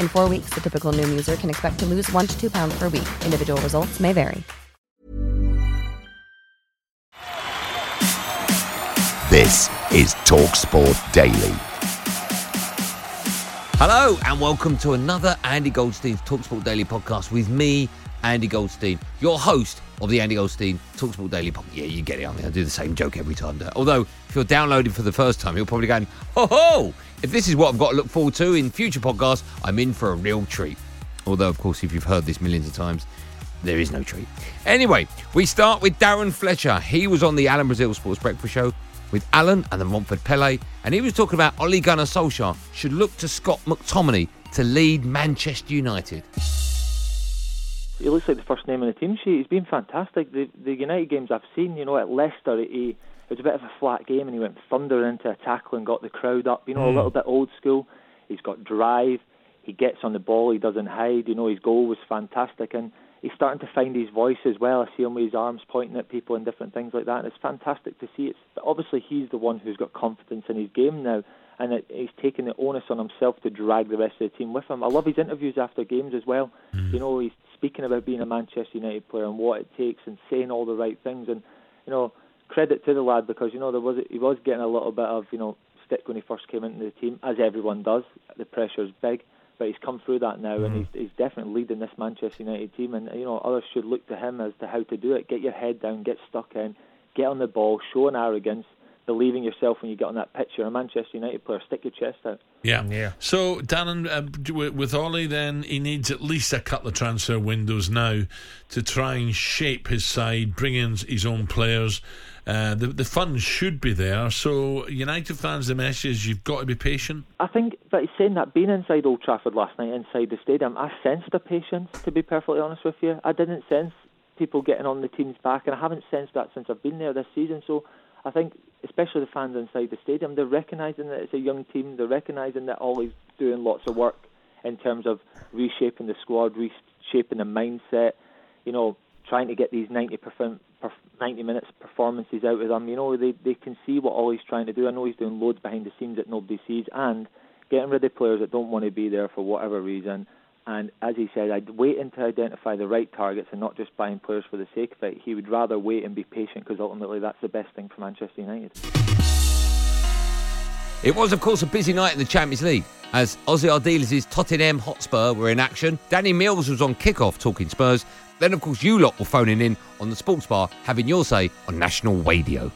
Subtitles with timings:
[0.00, 2.78] In four weeks, the typical Noom user can expect to lose one to two pounds
[2.78, 3.08] per week.
[3.26, 4.42] Individual results may vary.
[9.30, 11.54] This is Talksport Daily.
[13.76, 17.88] Hello and welcome to another Andy Goldstein's Talksport Daily podcast with me,
[18.22, 21.74] Andy Goldstein, your host of the Andy Goldstein Talksport Daily podcast.
[21.74, 22.26] Yeah, you get it.
[22.26, 23.60] I mean, I do the same joke every time.
[23.74, 26.94] Although, if you're downloading for the first time, you're probably going, ho ho!
[27.24, 29.92] If this is what I've got to look forward to in future podcasts, I'm in
[29.92, 30.78] for a real treat.
[31.26, 33.06] Although, of course, if you've heard this millions of times,
[33.64, 34.28] there is no treat.
[34.66, 36.78] Anyway, we start with Darren Fletcher.
[36.78, 38.72] He was on the Alan Brazil Sports Breakfast Show
[39.14, 42.92] with Alan and the Romford Pele, and he was talking about Ole Gunnar Solskjaer should
[42.92, 46.24] look to Scott McTominay to lead Manchester United.
[48.00, 49.38] He looks like the first name on the team sheet.
[49.38, 50.32] He's been fantastic.
[50.32, 52.96] The the United games I've seen, you know, at Leicester, he
[53.28, 55.78] it was a bit of a flat game, and he went thunder into a tackle
[55.78, 56.68] and got the crowd up.
[56.68, 56.96] You know, a hmm.
[56.96, 57.86] little bit old school.
[58.26, 59.20] He's got drive.
[59.62, 60.50] He gets on the ball.
[60.50, 61.28] He doesn't hide.
[61.28, 62.90] You know, his goal was fantastic, and
[63.24, 64.82] he's starting to find his voice as well.
[64.82, 67.24] I see him with his arms pointing at people and different things like that.
[67.24, 68.24] And it's fantastic to see.
[68.24, 71.24] It's obviously he's the one who's got confidence in his game now,
[71.58, 74.52] and it, he's taking the onus on himself to drag the rest of the team
[74.52, 74.84] with him.
[74.84, 76.50] I love his interviews after games as well.
[76.74, 76.92] Mm.
[76.92, 80.18] You know, he's speaking about being a Manchester United player and what it takes, and
[80.28, 81.28] saying all the right things.
[81.30, 81.42] And
[81.86, 82.12] you know,
[82.48, 85.06] credit to the lad because you know there was he was getting a little bit
[85.06, 85.56] of you know
[85.86, 88.02] stick when he first came into the team, as everyone does.
[88.36, 89.22] The pressure's big,
[89.58, 90.78] but he's come through that now, and hmm.
[90.78, 92.94] he's, he's definitely leading this Manchester United team.
[92.94, 95.28] And you know, others should look to him as to how to do it.
[95.28, 96.76] Get your head down, get stuck in,
[97.14, 98.66] get on the ball, show an arrogance,
[99.06, 100.50] believe in yourself when you get on that pitch.
[100.56, 101.60] You're a Manchester United player.
[101.66, 102.40] Stick your chest out.
[102.62, 102.84] Yeah.
[102.84, 103.12] yeah.
[103.18, 107.38] So, Darren, uh, with, with Ollie, then he needs at least a couple of transfer
[107.38, 108.22] windows now
[108.70, 112.00] to try and shape his side, bring in his own players.
[112.46, 114.30] Uh, the the funds should be there.
[114.30, 117.24] So, United fans, the message is you've got to be patient.
[117.40, 120.76] I think, but he's saying that being inside Old Trafford last night, inside the stadium,
[120.76, 121.90] I sensed a patience.
[122.02, 123.92] To be perfectly honest with you, I didn't sense
[124.36, 127.14] people getting on the team's back, and I haven't sensed that since I've been there
[127.14, 127.62] this season.
[127.66, 127.84] So,
[128.24, 131.96] I think, especially the fans inside the stadium, they're recognising that it's a young team.
[131.96, 134.16] They're recognising that Ollie's doing lots of work
[134.64, 135.20] in terms of
[135.52, 138.12] reshaping the squad, reshaping the mindset.
[138.64, 138.96] You know,
[139.28, 140.62] trying to get these 90 percent
[141.20, 142.88] 90 minutes performances out of them.
[142.88, 144.88] You know, they they can see what Ollie's trying to do.
[144.88, 147.26] I know he's doing loads behind the scenes that nobody sees, and
[147.70, 150.26] getting rid of players that don't want to be there for whatever reason.
[150.66, 154.18] And as he said, I'd wait until identify the right targets and not just buying
[154.18, 155.18] players for the sake of it.
[155.22, 158.40] He would rather wait and be patient because ultimately that's the best thing for Manchester
[158.40, 158.72] United.
[161.02, 164.78] It was, of course, a busy night in the Champions League as Ossie Ardiles' Tottenham
[164.78, 165.98] Hotspur were in action.
[166.08, 168.06] Danny Mills was on kickoff talking Spurs.
[168.38, 171.50] Then, of course, you lot were phoning in on the sports bar, having your say
[171.68, 172.72] on national radio.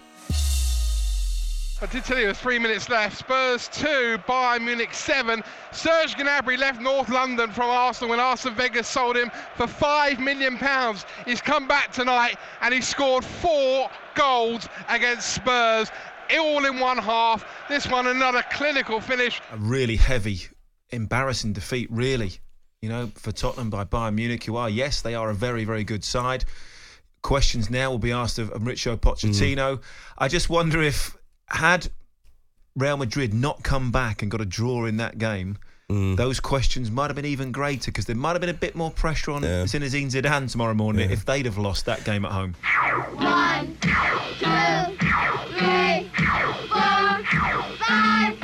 [1.80, 3.18] I did tell you there were three minutes left.
[3.18, 5.44] Spurs 2, Bayern Munich 7.
[5.70, 10.58] Serge Gnabry left North London from Arsenal when Arsene Wenger sold him for £5 million.
[11.24, 15.92] He's come back tonight and he scored four goals against Spurs,
[16.36, 17.44] all in one half.
[17.68, 19.40] This one, another clinical finish.
[19.52, 20.40] A really heavy,
[20.90, 22.32] embarrassing defeat, really,
[22.82, 25.84] you know, for Tottenham by Bayern Munich, who are, yes, they are a very, very
[25.84, 26.44] good side.
[27.22, 29.76] Questions now will be asked of, of Mauricio Pochettino.
[29.76, 29.82] Hmm.
[30.18, 31.17] I just wonder if
[31.50, 31.88] had
[32.76, 35.58] Real Madrid not come back and got a draw in that game,
[35.90, 36.16] mm.
[36.16, 38.90] those questions might have been even greater because there might have been a bit more
[38.90, 39.64] pressure on Yeah.
[39.64, 42.54] Zinedine Zidane tomorrow morning if they'd have lost that game at home.
[43.14, 43.90] One, two,
[45.58, 46.10] three,
[46.68, 47.24] four,
[47.78, 48.40] five,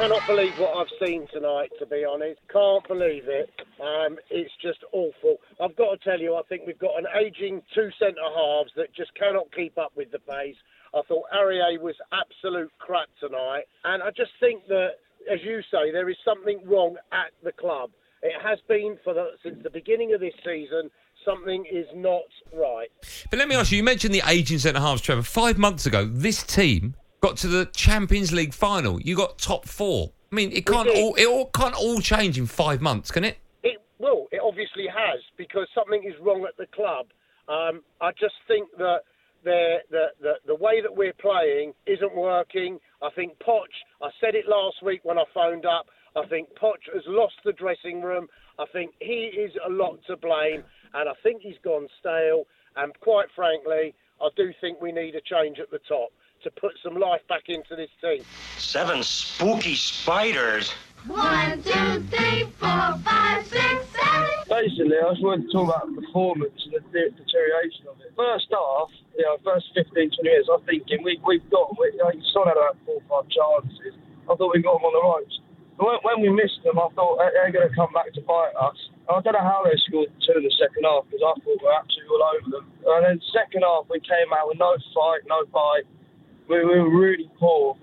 [0.00, 2.40] cannot believe what I've seen tonight, to be honest.
[2.50, 3.50] Can't believe it.
[3.78, 5.36] Um, it's just awful.
[5.60, 8.94] I've got to tell you, I think we've got an ageing two centre halves that
[8.94, 10.56] just cannot keep up with the pace.
[10.94, 13.64] I thought Aurier was absolute crap tonight.
[13.84, 14.92] And I just think that,
[15.30, 17.90] as you say, there is something wrong at the club.
[18.22, 20.90] It has been for the, since the beginning of this season.
[21.26, 22.24] Something is not
[22.54, 22.88] right.
[23.28, 25.22] But let me ask you, you mentioned the aging centre halves, Trevor.
[25.22, 29.00] Five months ago, this team got to the Champions League final.
[29.00, 30.12] You got top four.
[30.32, 33.38] I mean, it can't all it all can't all change in five months, can it?
[33.62, 37.06] It well, it obviously has because something is wrong at the club.
[37.48, 39.00] Um, I just think that
[39.44, 42.78] the, the the the way that we're playing isn't working.
[43.02, 43.74] I think Poch.
[44.02, 45.86] I said it last week when I phoned up.
[46.16, 48.28] I think Poch has lost the dressing room.
[48.58, 50.62] I think he is a lot to blame,
[50.94, 52.44] and I think he's gone stale.
[52.76, 56.10] And quite frankly, I do think we need a change at the top
[56.42, 58.22] to put some life back into this team.
[58.56, 60.72] Seven spooky spiders.
[61.06, 64.28] One, two, three, four, five, six, seven.
[64.48, 68.12] Basically, I just wanted to talk about the performance and the de- deterioration of it.
[68.16, 71.98] First half, you know, first 15, 20 minutes, I'm thinking we, we've got, we, you
[72.04, 73.94] know, Son had about four or five chances.
[74.28, 75.40] I thought we got them on the ropes.
[75.78, 78.20] But when, when we missed them, I thought they- they're going to come back to
[78.20, 78.76] bite us.
[79.08, 81.56] I don't know how they scored two in the second half because I thought we
[81.64, 82.66] were absolutely all over them.
[82.86, 85.88] And then second half, we came out with no fight, no bite.
[86.50, 87.78] We, we were really poor.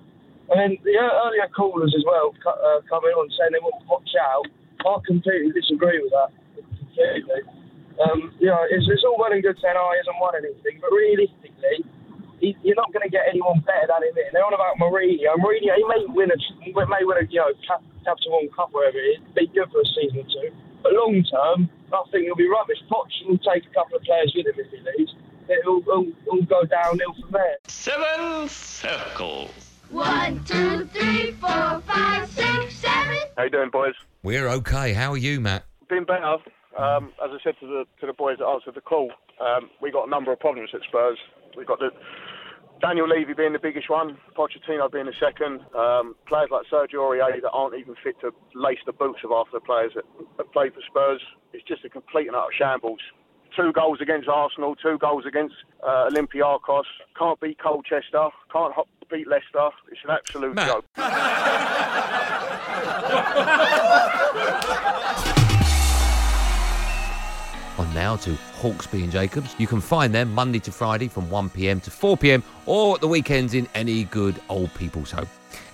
[0.52, 4.48] And then the earlier callers as well uh, coming on saying they want Poch out.
[4.84, 6.32] I completely disagree with that.
[6.56, 7.42] Completely.
[7.98, 10.78] Um, you know, it's, it's all well and good saying, oh, he hasn't won anything,
[10.84, 11.82] but realistically,
[12.38, 14.14] he, you're not going to get anyone better than him.
[14.14, 14.30] In.
[14.32, 15.34] They're on about Mourinho.
[15.42, 16.38] Mourinho, he may win a,
[16.70, 19.82] may win a, you know, cap, Capital One Cup, wherever it is, be good for
[19.82, 20.54] a season or two.
[20.86, 22.78] But long term, I think he'll be rubbish.
[22.88, 25.12] Poch will take a couple of players with him if he leaves.
[25.60, 27.58] It'll, it'll, it'll go downhill from there.
[27.68, 29.52] Seven circles.
[29.90, 33.18] One, two, three, four, five, six, seven.
[33.38, 33.94] How you doing, boys?
[34.24, 34.94] We're okay.
[34.94, 35.64] How are you, Matt?
[35.90, 36.38] Been better.
[36.78, 39.92] Um, as I said to the to the boys that answered the call, um, we
[39.92, 41.18] got a number of problems at Spurs.
[41.56, 41.90] We got the
[42.82, 45.62] Daniel Levy being the biggest one, Pochettino being the second.
[45.74, 49.48] Um, players like Sergio Aurier that aren't even fit to lace the boots of half
[49.52, 50.04] the players that,
[50.38, 51.22] that play for Spurs.
[51.54, 53.00] It's just a complete and utter shambles.
[53.58, 56.84] Two goals against Arsenal, two goals against uh, Olympiacos.
[57.18, 59.70] Can't beat Colchester, can't ho- beat Leicester.
[59.92, 60.86] It's an absolute joke.
[67.80, 68.32] On now to
[68.62, 69.56] Hawksbee and Jacobs.
[69.58, 73.54] You can find them Monday to Friday from 1pm to 4pm or at the weekends
[73.56, 75.28] in any good old people's home.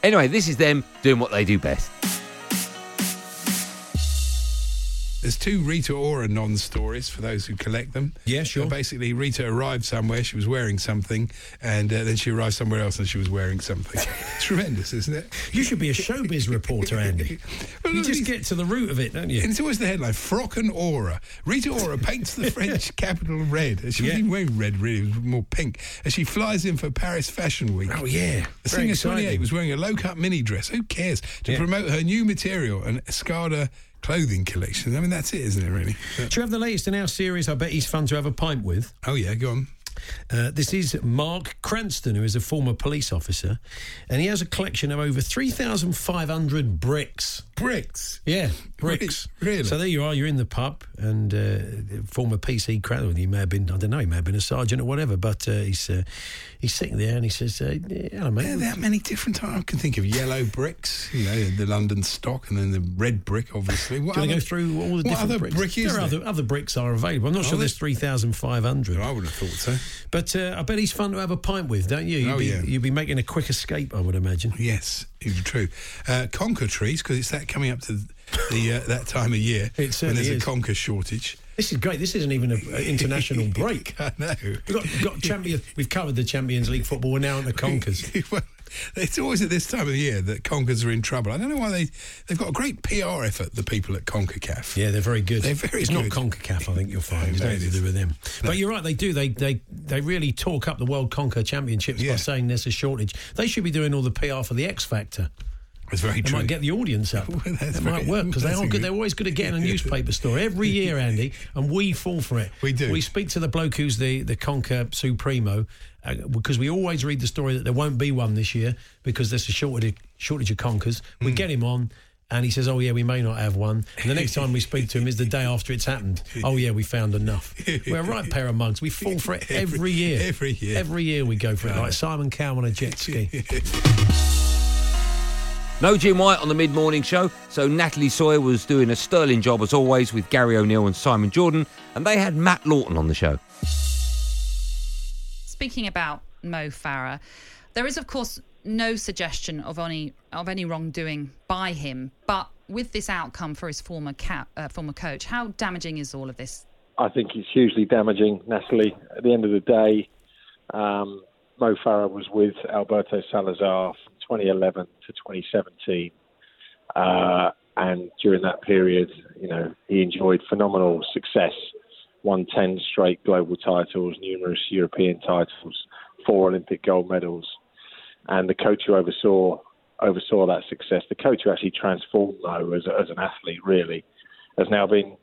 [0.03, 1.89] Anyway, this is them doing what they do best.
[5.23, 8.11] There's two Rita Ora non stories for those who collect them.
[8.25, 8.63] Yeah, sure.
[8.63, 11.31] So basically, Rita arrived somewhere, she was wearing something,
[11.61, 14.01] and uh, then she arrived somewhere else and she was wearing something.
[14.35, 15.33] it's tremendous, isn't it?
[15.53, 17.39] You should be a showbiz reporter, Andy.
[17.85, 19.39] you just get to the root of it, don't you?
[19.41, 21.21] And it's always the headline Frock and Aura.
[21.45, 23.93] Rita Ora paints the French capital red.
[23.93, 25.79] She wasn't wearing red, really, it was more pink.
[26.03, 27.91] As she flies in for Paris Fashion Week.
[27.97, 28.45] Oh, yeah.
[28.63, 29.39] The Very singer 28 exciting.
[29.39, 30.67] was wearing a low cut mini dress.
[30.67, 31.21] Who cares?
[31.45, 31.59] To Yeah.
[31.59, 33.69] promote her new material, an Escada
[34.03, 34.95] clothing collection.
[34.95, 35.95] I mean, that's it, isn't it, really?
[36.17, 37.49] Do you have the latest in our series?
[37.49, 38.93] I bet he's fun to have a pint with.
[39.07, 39.67] Oh, yeah, go on.
[40.31, 43.59] Uh, this is Mark Cranston, who is a former police officer,
[44.09, 47.43] and he has a collection of over 3,500 bricks.
[47.55, 48.19] Bricks?
[48.25, 49.27] Yeah, bricks.
[49.39, 49.63] Really?
[49.63, 53.37] So there you are, you're in the pub, and uh, former PC Cranston, he may
[53.39, 55.51] have been, I don't know, he may have been a sergeant or whatever, but uh,
[55.51, 56.03] he's uh,
[56.59, 58.43] he's sitting there and he says, uh, yeah, hello, mate.
[58.43, 59.59] There are that many different types.
[59.59, 63.23] I can think of yellow bricks, you know, the London stock, and then the red
[63.25, 63.99] brick, obviously.
[63.99, 65.55] Do What want to other- go through all the different other bricks?
[65.55, 66.19] brick there are there?
[66.19, 67.27] other, other bricks are available.
[67.27, 67.59] I'm not Are sure there?
[67.59, 68.97] there's 3,500.
[68.99, 69.75] I would have thought so.
[70.11, 72.19] But uh, I bet he's fun to have a pint with, don't you?
[72.19, 72.61] You'd Oh, be, yeah.
[72.61, 74.53] You'd be making a quick escape, I would imagine.
[74.57, 75.67] Yes, it's true.
[76.07, 77.93] Uh, conker trees, because it's that coming up to
[78.51, 80.43] the uh, that time of year when there's is.
[80.43, 81.37] a conker shortage.
[81.55, 81.99] This is great.
[81.99, 83.93] This isn't even an international break.
[83.99, 84.33] I know.
[84.43, 85.61] We've got, we've got champion.
[85.75, 87.11] We've covered the Champions League football.
[87.11, 88.11] We're now on the Conkers.
[88.31, 88.41] well,
[88.95, 91.31] it's always at this time of the year that Conkers are in trouble.
[91.31, 91.87] I don't know why they
[92.27, 93.53] they've got a great PR effort.
[93.53, 94.75] The people at Concacaf.
[94.77, 95.41] Yeah, they're very good.
[95.43, 96.03] They're very it's good.
[96.03, 97.23] not Concacaf, I think you'll find.
[97.33, 98.15] It's No, nothing to do with them.
[98.43, 98.83] But you're right.
[98.83, 99.13] They do.
[99.13, 103.13] They they they really talk up the World Conker Championships by saying there's a shortage.
[103.35, 105.29] They should be doing all the PR for the X Factor.
[105.89, 106.39] That's very They true.
[106.39, 107.27] might get the audience up.
[107.45, 108.81] Well, That might work because they are good.
[108.81, 112.39] They're always good at getting a newspaper story every year, Andy, and we fall for
[112.39, 112.51] it.
[112.61, 112.91] We do.
[112.91, 115.65] We speak to the bloke who's the the Conker Supremo
[116.03, 119.29] uh, because we always read the story that there won't be one this year because
[119.29, 121.01] there's a shortage shortage of Conkers.
[121.21, 121.35] We Hmm.
[121.35, 121.91] get him on.
[122.31, 124.59] And he says, "Oh yeah, we may not have one." And the next time we
[124.59, 126.23] speak to him is the day after it's happened.
[126.43, 127.53] Oh yeah, we found enough.
[127.85, 128.81] We're a right pair of mugs.
[128.81, 130.19] We fall for it every, Every- year.
[130.23, 130.77] every year.
[130.79, 133.29] Every year we go for it, like Simon Cowell on a jet ski.
[135.83, 139.41] No Jim White on the mid morning show, so Natalie Sawyer was doing a sterling
[139.41, 143.09] job as always with Gary O'Neil and Simon Jordan, and they had Matt Lawton on
[143.09, 143.37] the show.
[145.45, 147.19] Speaking about Mo Farah,
[147.73, 152.11] there is, of course, no suggestion of any of any wrongdoing by him.
[152.27, 156.29] But with this outcome for his former ca- uh, former coach, how damaging is all
[156.29, 156.65] of this?
[156.97, 158.95] I think it's hugely damaging, Natalie.
[159.17, 160.07] At the end of the day,
[160.73, 161.23] um,
[161.59, 166.11] Mo Farah was with Alberto Salazar from 2011 to 2017.
[166.95, 171.53] Uh, and during that period, you know, he enjoyed phenomenal success,
[172.23, 175.87] won 10 straight global titles, numerous European titles,
[176.25, 177.47] four Olympic gold medals.
[178.27, 179.59] And the coach who oversaw
[180.01, 184.03] oversaw that success, the coach who actually transformed Mo as, as an athlete, really,
[184.57, 185.15] has now been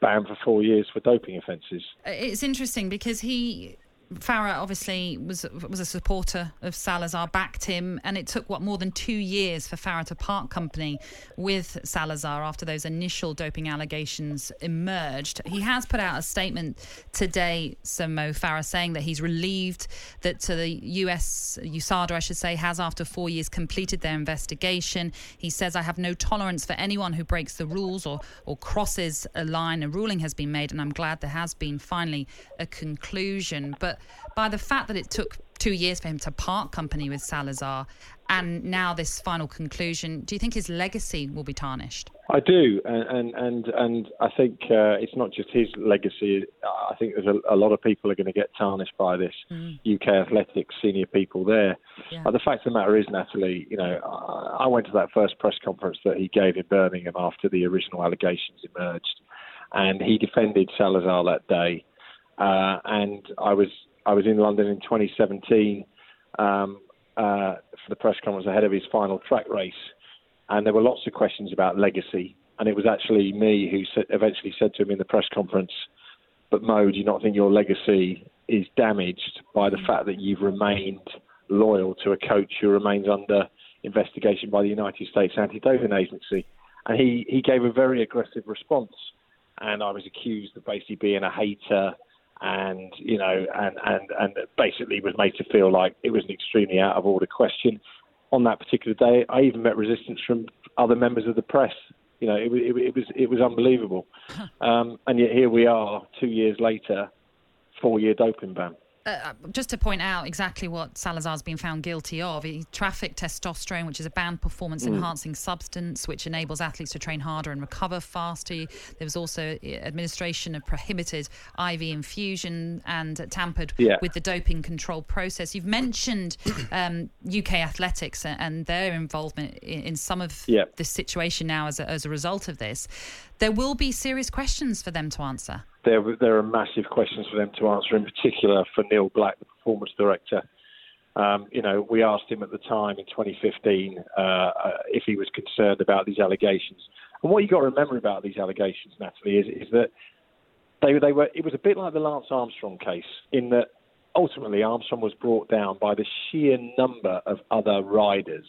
[0.00, 1.82] banned for four years for doping offences.
[2.06, 3.76] Uh, It's interesting because he.
[4.14, 8.78] Farah obviously was was a supporter of Salazar, backed him, and it took what more
[8.78, 11.00] than two years for Farah to part company
[11.36, 15.40] with Salazar after those initial doping allegations emerged.
[15.44, 16.78] He has put out a statement
[17.12, 19.88] today, Sir Mo Farah, saying that he's relieved
[20.20, 25.12] that to the US USADA, I should say, has after four years completed their investigation.
[25.36, 29.26] He says, "I have no tolerance for anyone who breaks the rules or or crosses
[29.34, 29.82] a line.
[29.82, 32.28] A ruling has been made, and I'm glad there has been finally
[32.60, 33.95] a conclusion." But
[34.34, 37.86] by the fact that it took two years for him to part company with Salazar,
[38.28, 42.10] and now this final conclusion, do you think his legacy will be tarnished?
[42.28, 46.44] I do, and and and, I think uh, it's not just his legacy.
[46.64, 49.32] I think there's a, a lot of people are going to get tarnished by this.
[49.94, 51.76] UK athletics senior people there.
[52.26, 55.10] Uh, the fact of the matter is, Natalie, you know, I, I went to that
[55.14, 59.20] first press conference that he gave in Birmingham after the original allegations emerged,
[59.72, 61.84] and he defended Salazar that day.
[62.38, 63.68] Uh, and I was
[64.04, 65.84] I was in London in 2017
[66.38, 66.80] um,
[67.16, 69.72] uh, for the press conference ahead of his final track race
[70.48, 72.36] and there were lots of questions about legacy.
[72.58, 75.72] And it was actually me who eventually said to him in the press conference,
[76.50, 80.40] "But Mo, do you not think your legacy is damaged by the fact that you've
[80.40, 81.06] remained
[81.48, 83.48] loyal to a coach who remains under
[83.82, 86.46] investigation by the United States Anti-Doping Agency?"
[86.86, 88.94] And he he gave a very aggressive response,
[89.58, 91.94] and I was accused of basically being a hater.
[92.40, 96.30] And you know, and, and and basically was made to feel like it was an
[96.30, 97.80] extremely out of order question
[98.32, 100.46] on that particular day, I even met resistance from
[100.78, 101.72] other members of the press.
[102.20, 104.06] You know, it, was- it, it was it was unbelievable.
[104.60, 107.08] Um, and yet here we are, two years later,
[107.80, 108.74] four-year doping ban.
[109.06, 113.86] Uh, just to point out exactly what Salazar's been found guilty of, he trafficked testosterone,
[113.86, 118.00] which is a banned performance enhancing substance which enables athletes to train harder and recover
[118.00, 118.54] faster.
[118.56, 118.66] There
[119.04, 123.98] was also uh, administration of prohibited IV infusion and tampered Yeah.
[124.02, 125.54] with the doping control process.
[125.54, 126.36] You've mentioned
[126.72, 130.64] um, UK athletics and their involvement in, in some of Yeah.
[130.76, 132.88] this situation now as a, as a result of this.
[133.38, 135.64] There will be serious questions for them to answer.
[135.84, 139.44] There there are massive questions for them to answer, in particular for Neil Black, the
[139.44, 140.42] performance director.
[141.16, 144.52] Um, you know, we asked him at the time in 2015 uh, uh,
[144.88, 146.80] if he was concerned about these allegations.
[147.22, 149.90] And what you got to remember about these allegations, Natalie, is, is that
[150.82, 151.28] they they were.
[151.34, 153.68] It was a bit like the Lance Armstrong case in that
[154.14, 158.46] ultimately Armstrong was brought down by the sheer number of other riders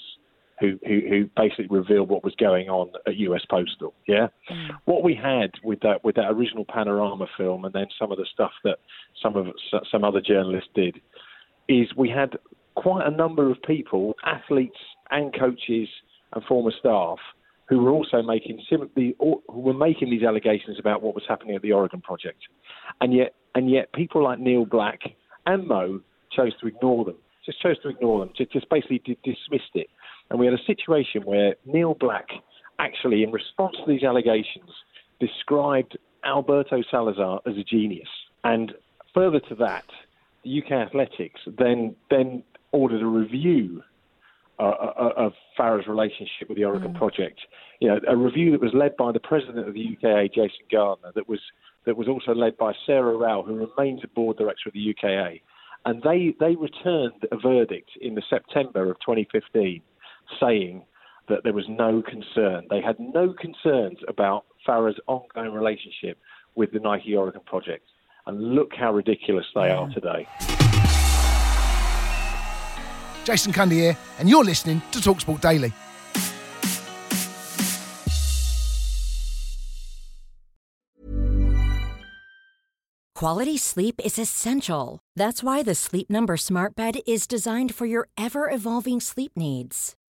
[0.60, 3.94] who who, who basically revealed what was going on at US Postal.
[4.08, 4.70] Yeah, mm.
[4.86, 8.28] what we had with that with that original panorama film, and then some of the
[8.34, 8.78] stuff that
[9.22, 9.48] some of
[9.92, 11.00] some other journalists did,
[11.68, 12.38] is we had
[12.76, 14.78] quite a number of people, athletes
[15.10, 15.88] and coaches
[16.34, 17.18] and former staff,
[17.68, 21.56] who were also making sim- the, who were making these allegations about what was happening
[21.56, 22.40] at the Oregon Project,
[23.02, 25.02] and yet and yet people like Neil Black
[25.46, 26.02] and Mo
[26.36, 29.88] chose to ignore them, just chose to ignore them, just, just basically di- dismissed it,
[30.30, 32.28] and we had a situation where Neil Black
[32.80, 34.70] actually, in response to these allegations,
[35.20, 38.10] described Alberto Salazar as a genius,
[38.44, 38.74] and
[39.14, 39.86] further to that,
[40.44, 43.82] the UK Athletics then then ordered a review
[44.60, 47.40] uh, uh, of Farah's relationship with the Oregon Project.
[47.80, 51.12] You know, a review that was led by the president of the UKA, Jason Gardener,
[51.16, 51.40] that was
[51.86, 55.42] that was also led by Sarah Rowell, who remains a board director of the UKA,
[55.86, 59.82] and they they returned a verdict in the September of 2015,
[60.40, 60.84] saying
[61.30, 62.66] that there was no concern.
[62.70, 66.18] They had no concerns about Farah's ongoing relationship
[66.56, 67.86] with the Nike Oregon Project.
[68.26, 70.28] And look how ridiculous they are today.
[73.24, 75.74] Jason Cundy here, and you're listening to Talksport Daily.
[83.18, 85.00] Quality sleep is essential.
[85.16, 89.96] That's why the Sleep Number Smart Bed is designed for your ever evolving sleep needs.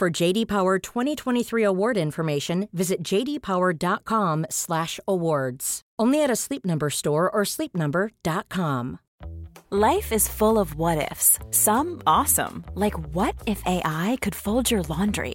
[0.00, 5.80] For JD Power 2023 award information, visit jdpower.com/awards.
[5.98, 8.98] Only at a Sleep Number store or sleepnumber.com.
[9.68, 11.38] Life is full of what ifs.
[11.50, 15.34] Some awesome, like what if AI could fold your laundry?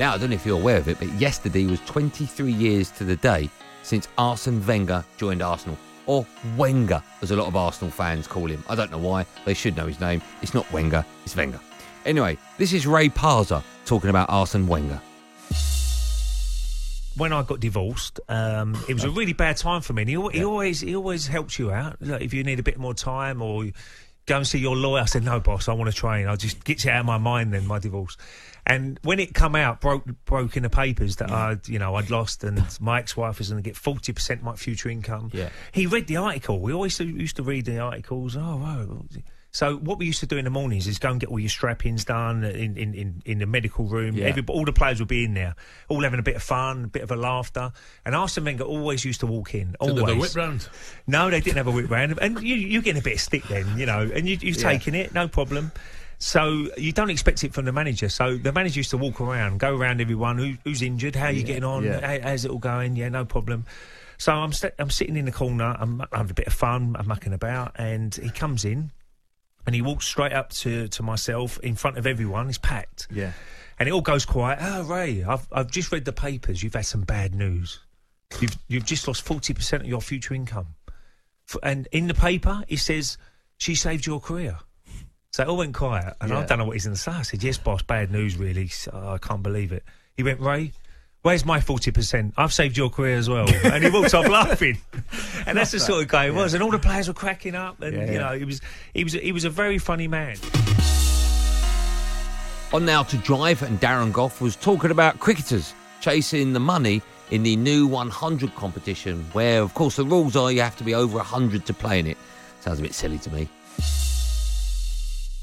[0.00, 3.04] Now, I don't know if you're aware of it, but yesterday was 23 years to
[3.04, 3.50] the day
[3.82, 5.76] since Arsene Wenger joined Arsenal.
[6.06, 6.26] Or
[6.56, 8.64] Wenger, as a lot of Arsenal fans call him.
[8.66, 9.26] I don't know why.
[9.44, 10.22] They should know his name.
[10.40, 11.60] It's not Wenger, it's Wenger.
[12.06, 15.00] Anyway, this is Ray Parlour talking about Arsene Wenger.
[17.20, 20.02] When I got divorced, um, it was a really bad time for me.
[20.02, 21.98] And he, he always he always helps you out.
[22.00, 23.64] Like, if you need a bit more time or
[24.24, 26.26] go and see your lawyer, I said no, boss, I want to train.
[26.26, 27.52] I just gets it out of my mind.
[27.52, 28.16] Then my divorce,
[28.66, 32.10] and when it come out, broke broke in the papers that I you know I'd
[32.10, 35.30] lost, and my ex wife was going to get forty percent of my future income.
[35.34, 35.50] Yeah.
[35.72, 36.58] He read the article.
[36.58, 38.34] We always used to read the articles.
[38.34, 39.04] Oh, wow.
[39.52, 41.48] So what we used to do in the mornings is go and get all your
[41.48, 44.16] strap-ins done in, in, in, in the medical room.
[44.16, 44.26] Yeah.
[44.26, 45.56] Every, all the players would be in there,
[45.88, 47.72] all having a bit of fun, a bit of a laughter.
[48.04, 49.72] And Arsene Wenger always used to walk in.
[49.72, 50.06] Did they Always.
[50.06, 50.68] have a whip round?
[51.08, 52.16] No, they didn't have a whip round.
[52.20, 54.70] And you, you're getting a bit of stick then, you know, and you, you're Yeah.
[54.70, 55.72] taking it, no problem.
[56.18, 58.08] So you don't expect it from the manager.
[58.10, 61.32] So the manager used to walk around, go around everyone who, who's injured, how are
[61.32, 62.06] you getting on, yeah.
[62.18, 62.94] how, how's it all going?
[62.94, 63.64] Yeah, no problem.
[64.18, 67.08] So I'm st- I'm sitting in the corner, I'm having a bit of fun, I'm
[67.08, 68.90] mucking about, and he comes in,
[69.66, 72.48] and he walks straight up to, to myself in front of everyone.
[72.48, 73.08] It's packed.
[73.10, 73.32] Yeah.
[73.78, 74.58] And it all goes quiet.
[74.60, 76.62] Oh, Ray, I've, I've just read the papers.
[76.62, 77.80] You've had some bad news.
[78.40, 80.68] You've, you've just lost 40% of your future income.
[81.62, 83.18] And in the paper, it says,
[83.56, 84.58] she saved your career.
[85.32, 86.14] So it all went quiet.
[86.20, 87.12] And I don't know what he's going to say.
[87.12, 88.70] I said, yes, boss, bad news, really.
[88.92, 89.84] Oh, I can't believe it.
[90.16, 90.72] He went, Ray,
[91.22, 92.32] where's my 40%?
[92.36, 93.46] I've saved your career as well.
[93.64, 94.78] and he walked off laughing.
[95.46, 96.54] And that's the sort of guy he was.
[96.54, 97.80] And all the players were cracking up.
[97.80, 98.18] And, Yeah, you yeah.
[98.18, 98.60] know, he was,
[98.94, 100.36] he, was, he was a very funny man.
[102.72, 107.42] On now to drive, and Darren Gough was talking about cricketers chasing the money in
[107.42, 111.16] the new 100 competition, where, of course, the rules are you have to be over
[111.16, 112.16] 100 to play in it.
[112.60, 113.48] Sounds a bit silly to me.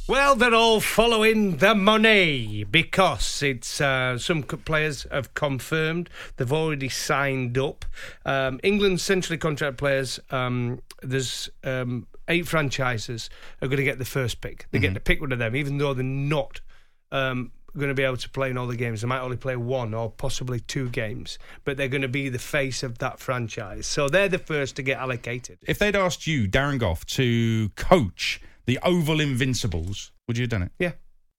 [0.08, 6.88] Well, they're all following the money because it's uh, some players have confirmed they've already
[6.88, 7.84] signed up.
[8.26, 10.17] Um, England's centrally contract players.
[10.32, 13.30] Um, there's um, eight franchises
[13.62, 14.67] are going to get the first pick.
[14.72, 16.62] They get to pick one of them, even though they're not
[17.12, 19.02] um, going to be able to play in all the games.
[19.02, 22.39] They might only play one or possibly two games, but they're going to be the
[22.39, 23.88] face of that franchise.
[23.88, 25.58] So they're the first to get allocated.
[25.67, 30.63] If they'd asked you, Darren Gough, to coach the Oval Invincibles, would you have done
[30.63, 30.71] it?
[30.77, 30.91] Yeah.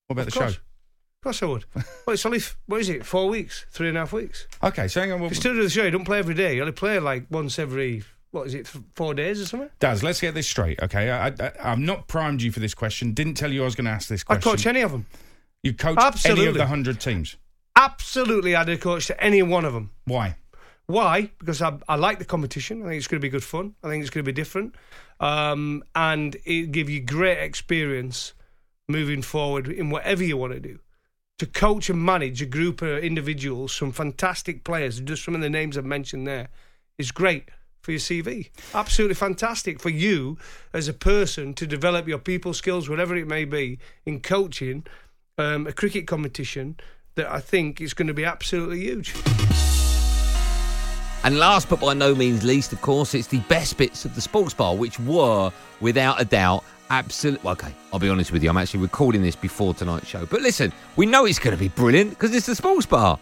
[0.08, 0.52] What about Of the course.
[0.54, 0.58] show?
[0.58, 1.64] Of course I would.
[1.74, 3.66] well, it's only, what is it, four weeks?
[3.70, 4.46] Three and a half weeks?
[4.62, 5.22] Okay, so hang on.
[5.22, 6.56] If you still do the show, you don't play every day.
[6.56, 9.70] You only play like once every, what is it, four days or something?
[9.78, 11.10] Daz, let's get this straight, okay?
[11.10, 13.12] I, I, I've not primed you for this question.
[13.12, 14.48] Didn't tell you I was going to ask this question.
[14.48, 15.06] I coach any of them.
[15.62, 16.42] You coach Absolutely.
[16.42, 17.36] any of the 100 teams.
[17.76, 19.90] Absolutely, I'd have coached any one of them.
[20.04, 20.36] Why?
[20.86, 21.30] Why?
[21.38, 22.82] Because I, I like the competition.
[22.82, 23.74] I think it's going to be good fun.
[23.84, 24.74] I think it's going to be different.
[25.20, 28.34] Um, and it give you great experience
[28.88, 30.78] moving forward in whatever you want to do.
[31.38, 35.50] To coach and manage a group of individuals, some fantastic players, just some of the
[35.50, 36.48] names I've mentioned there,
[36.98, 37.48] is great
[37.80, 38.50] for your CV.
[38.74, 40.36] Absolutely fantastic for you
[40.72, 44.84] as a person to develop your people skills, whatever it may be, in coaching
[45.38, 46.76] um, a cricket competition
[47.14, 49.14] that I think is going to be absolutely huge.
[51.24, 54.20] And last but by no means least, of course, it's the best bits of the
[54.20, 55.50] sports bar, which were,
[55.80, 57.50] without a doubt, absolutely.
[57.50, 58.50] Okay, I'll be honest with you.
[58.50, 60.26] I'm actually recording this before tonight's show.
[60.26, 63.18] But listen, we know it's going to be brilliant because it's the sports bar.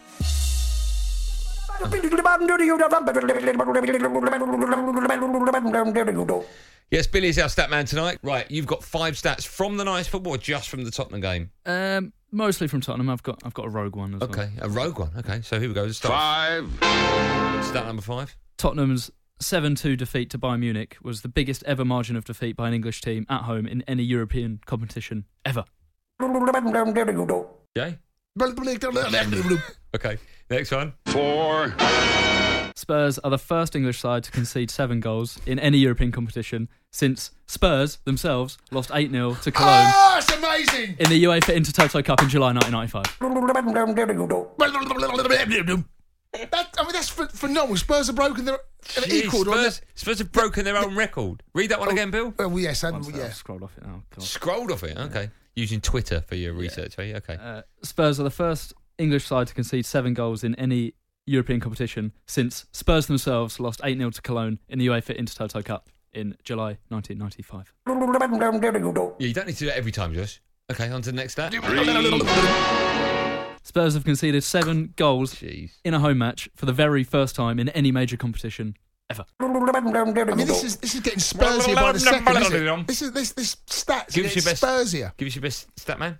[6.90, 8.18] Yes, Billy is our stat man tonight.
[8.22, 11.50] Right, you've got five stats from the night's football just from the Tottenham game?
[11.64, 13.08] Um, mostly from Tottenham.
[13.10, 14.30] I've got I've got a rogue one as well.
[14.30, 15.10] Okay, a rogue one.
[15.18, 15.84] Okay, so here we go.
[15.84, 16.12] Let's start.
[16.12, 17.64] Five.
[17.64, 18.36] Stat number five.
[18.58, 19.10] Tottenham's
[19.42, 23.02] 7-2 defeat to Bayern Munich was the biggest ever margin of defeat by an English
[23.02, 25.64] team at home in any European competition ever.
[27.76, 27.98] Jay?
[29.94, 30.16] okay,
[30.50, 30.94] next one.
[31.06, 31.74] Four.
[32.76, 37.30] Spurs are the first English side to concede seven goals in any European competition since
[37.46, 40.96] Spurs themselves lost 8 0 to Cologne Oh, it's amazing!
[40.98, 43.16] in the UEFA Intertoto Cup in July 1995.
[46.50, 47.76] That, I mean, that's ph- phenomenal.
[47.78, 49.44] Spurs have broken their Jeez, equal.
[49.46, 51.42] Spurs, Spurs have broken their own record.
[51.54, 52.34] Read that one again, Bill.
[52.38, 53.30] Oh, yes, and, yeah.
[53.30, 54.02] Scrolled off it now.
[54.14, 54.22] God.
[54.22, 54.98] Scrolled off it.
[54.98, 56.98] Okay, using Twitter for your research.
[56.98, 57.38] Are you okay?
[57.40, 60.92] Uh, Spurs are the first English side to concede seven goals in any
[61.26, 65.90] European competition since Spurs themselves lost 8 0 to Cologne in the UEFA Intertoto Cup
[66.14, 67.72] in July 1995.
[69.18, 70.40] Yeah, you don't need to do that every time, Josh.
[70.70, 71.52] Okay, on to the next stat.
[73.62, 77.68] Spurs have conceded seven goals in a home match for the very first time in
[77.70, 78.76] any major competition
[79.10, 79.24] ever.
[79.40, 79.48] I
[80.36, 82.36] mean, this is this is getting Spursier by the second.
[82.36, 82.86] Isn't it?
[82.86, 84.62] This is this this stats Give are us your getting best.
[84.62, 85.16] Spursier.
[85.16, 86.18] Give us your best stat man.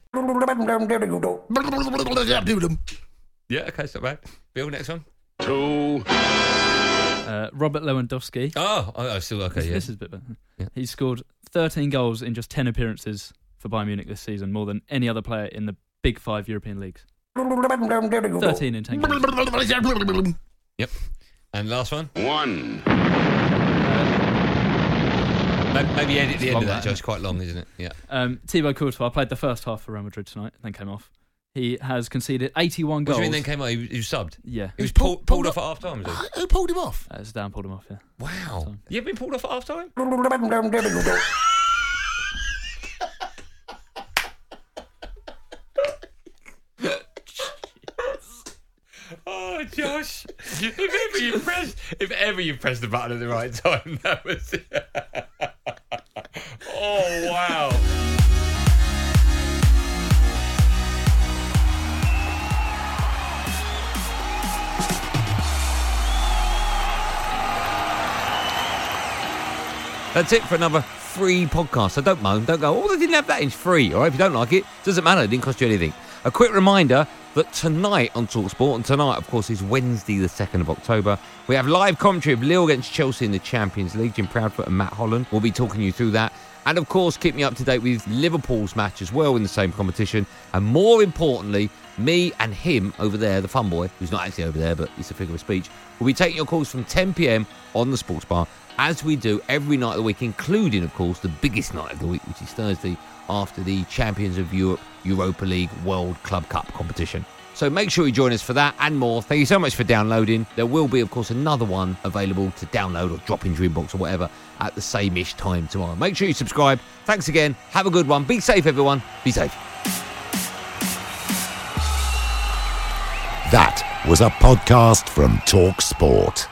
[3.48, 4.18] Yeah, okay, it's not bad.
[4.54, 5.04] Bill, next one.
[5.40, 6.02] Two.
[6.06, 8.52] Uh, Robert Lewandowski.
[8.56, 9.60] Oh, I, oh, still okay.
[9.60, 9.72] This, yeah.
[9.74, 10.70] this is a bit better.
[10.74, 14.82] He scored 13 goals in just 10 appearances for Bayern Munich this season, more than
[14.88, 17.04] any other player in the big five European leagues.
[18.40, 19.22] 13 in 10 games.
[20.78, 20.90] Yep.
[21.52, 22.10] And last one.
[22.14, 22.82] One.
[25.74, 27.02] Maybe, maybe edit the It's end long, of that, that, Josh.
[27.02, 27.68] Quite long, isn't it?
[27.76, 27.90] Yeah.
[28.08, 31.10] Um, Thibaut Courtois I played the first half for Real Madrid tonight, then came off.
[31.56, 33.16] He has conceded 81 What do goals.
[33.16, 33.70] you mean then came out?
[33.70, 34.36] He, was- he was subbed?
[34.44, 34.72] Yeah.
[34.76, 36.40] He was pulled, pulled off at half time, was he?
[36.40, 37.08] Who pulled him off?
[37.10, 37.96] Uh, Zidane pulled him off, yeah.
[38.18, 38.74] Wow.
[38.90, 39.90] You ever been pulled off at half time?
[49.26, 50.26] Oh, Josh!
[50.60, 54.24] if ever you press, if ever you press the button at the right time, that
[54.24, 54.52] was.
[70.16, 71.90] That's it for another free podcast.
[71.90, 73.42] So don't moan, don't go, oh, they didn't have that.
[73.42, 73.92] It's free.
[73.92, 75.20] All right, if you don't like it, doesn't matter.
[75.20, 75.92] It didn't cost you anything.
[76.24, 80.62] A quick reminder that tonight on Talksport, and tonight, of course, is Wednesday, the 2nd
[80.62, 84.14] of October, we have live commentary of Lille against Chelsea in the Champions League.
[84.14, 86.32] Jim Proudfoot and Matt Holland will be talking you through that.
[86.64, 89.50] And of course, keep me up to date with Liverpool's match as well in the
[89.50, 90.26] same competition.
[90.54, 94.58] And more importantly, me and him over there, the fun boy, who's not actually over
[94.58, 95.68] there, but he's a figure of speech,
[96.00, 98.48] will be taking your calls from 10 pm on the Sports Bar,
[98.78, 101.98] as we do every night of the week, including, of course, the biggest night of
[101.98, 102.96] the week, which is Thursday
[103.28, 107.24] after the Champions of Europe Europa League World Club Cup competition.
[107.54, 109.22] So make sure you join us for that and more.
[109.22, 110.46] Thank you so much for downloading.
[110.56, 113.94] There will be, of course, another one available to download or drop into your inbox
[113.94, 114.28] or whatever
[114.60, 115.96] at the same ish time tomorrow.
[115.96, 116.78] Make sure you subscribe.
[117.06, 117.54] Thanks again.
[117.70, 118.24] Have a good one.
[118.24, 119.02] Be safe, everyone.
[119.24, 119.54] Be safe.
[123.52, 126.48] That was a podcast from Talk Sport.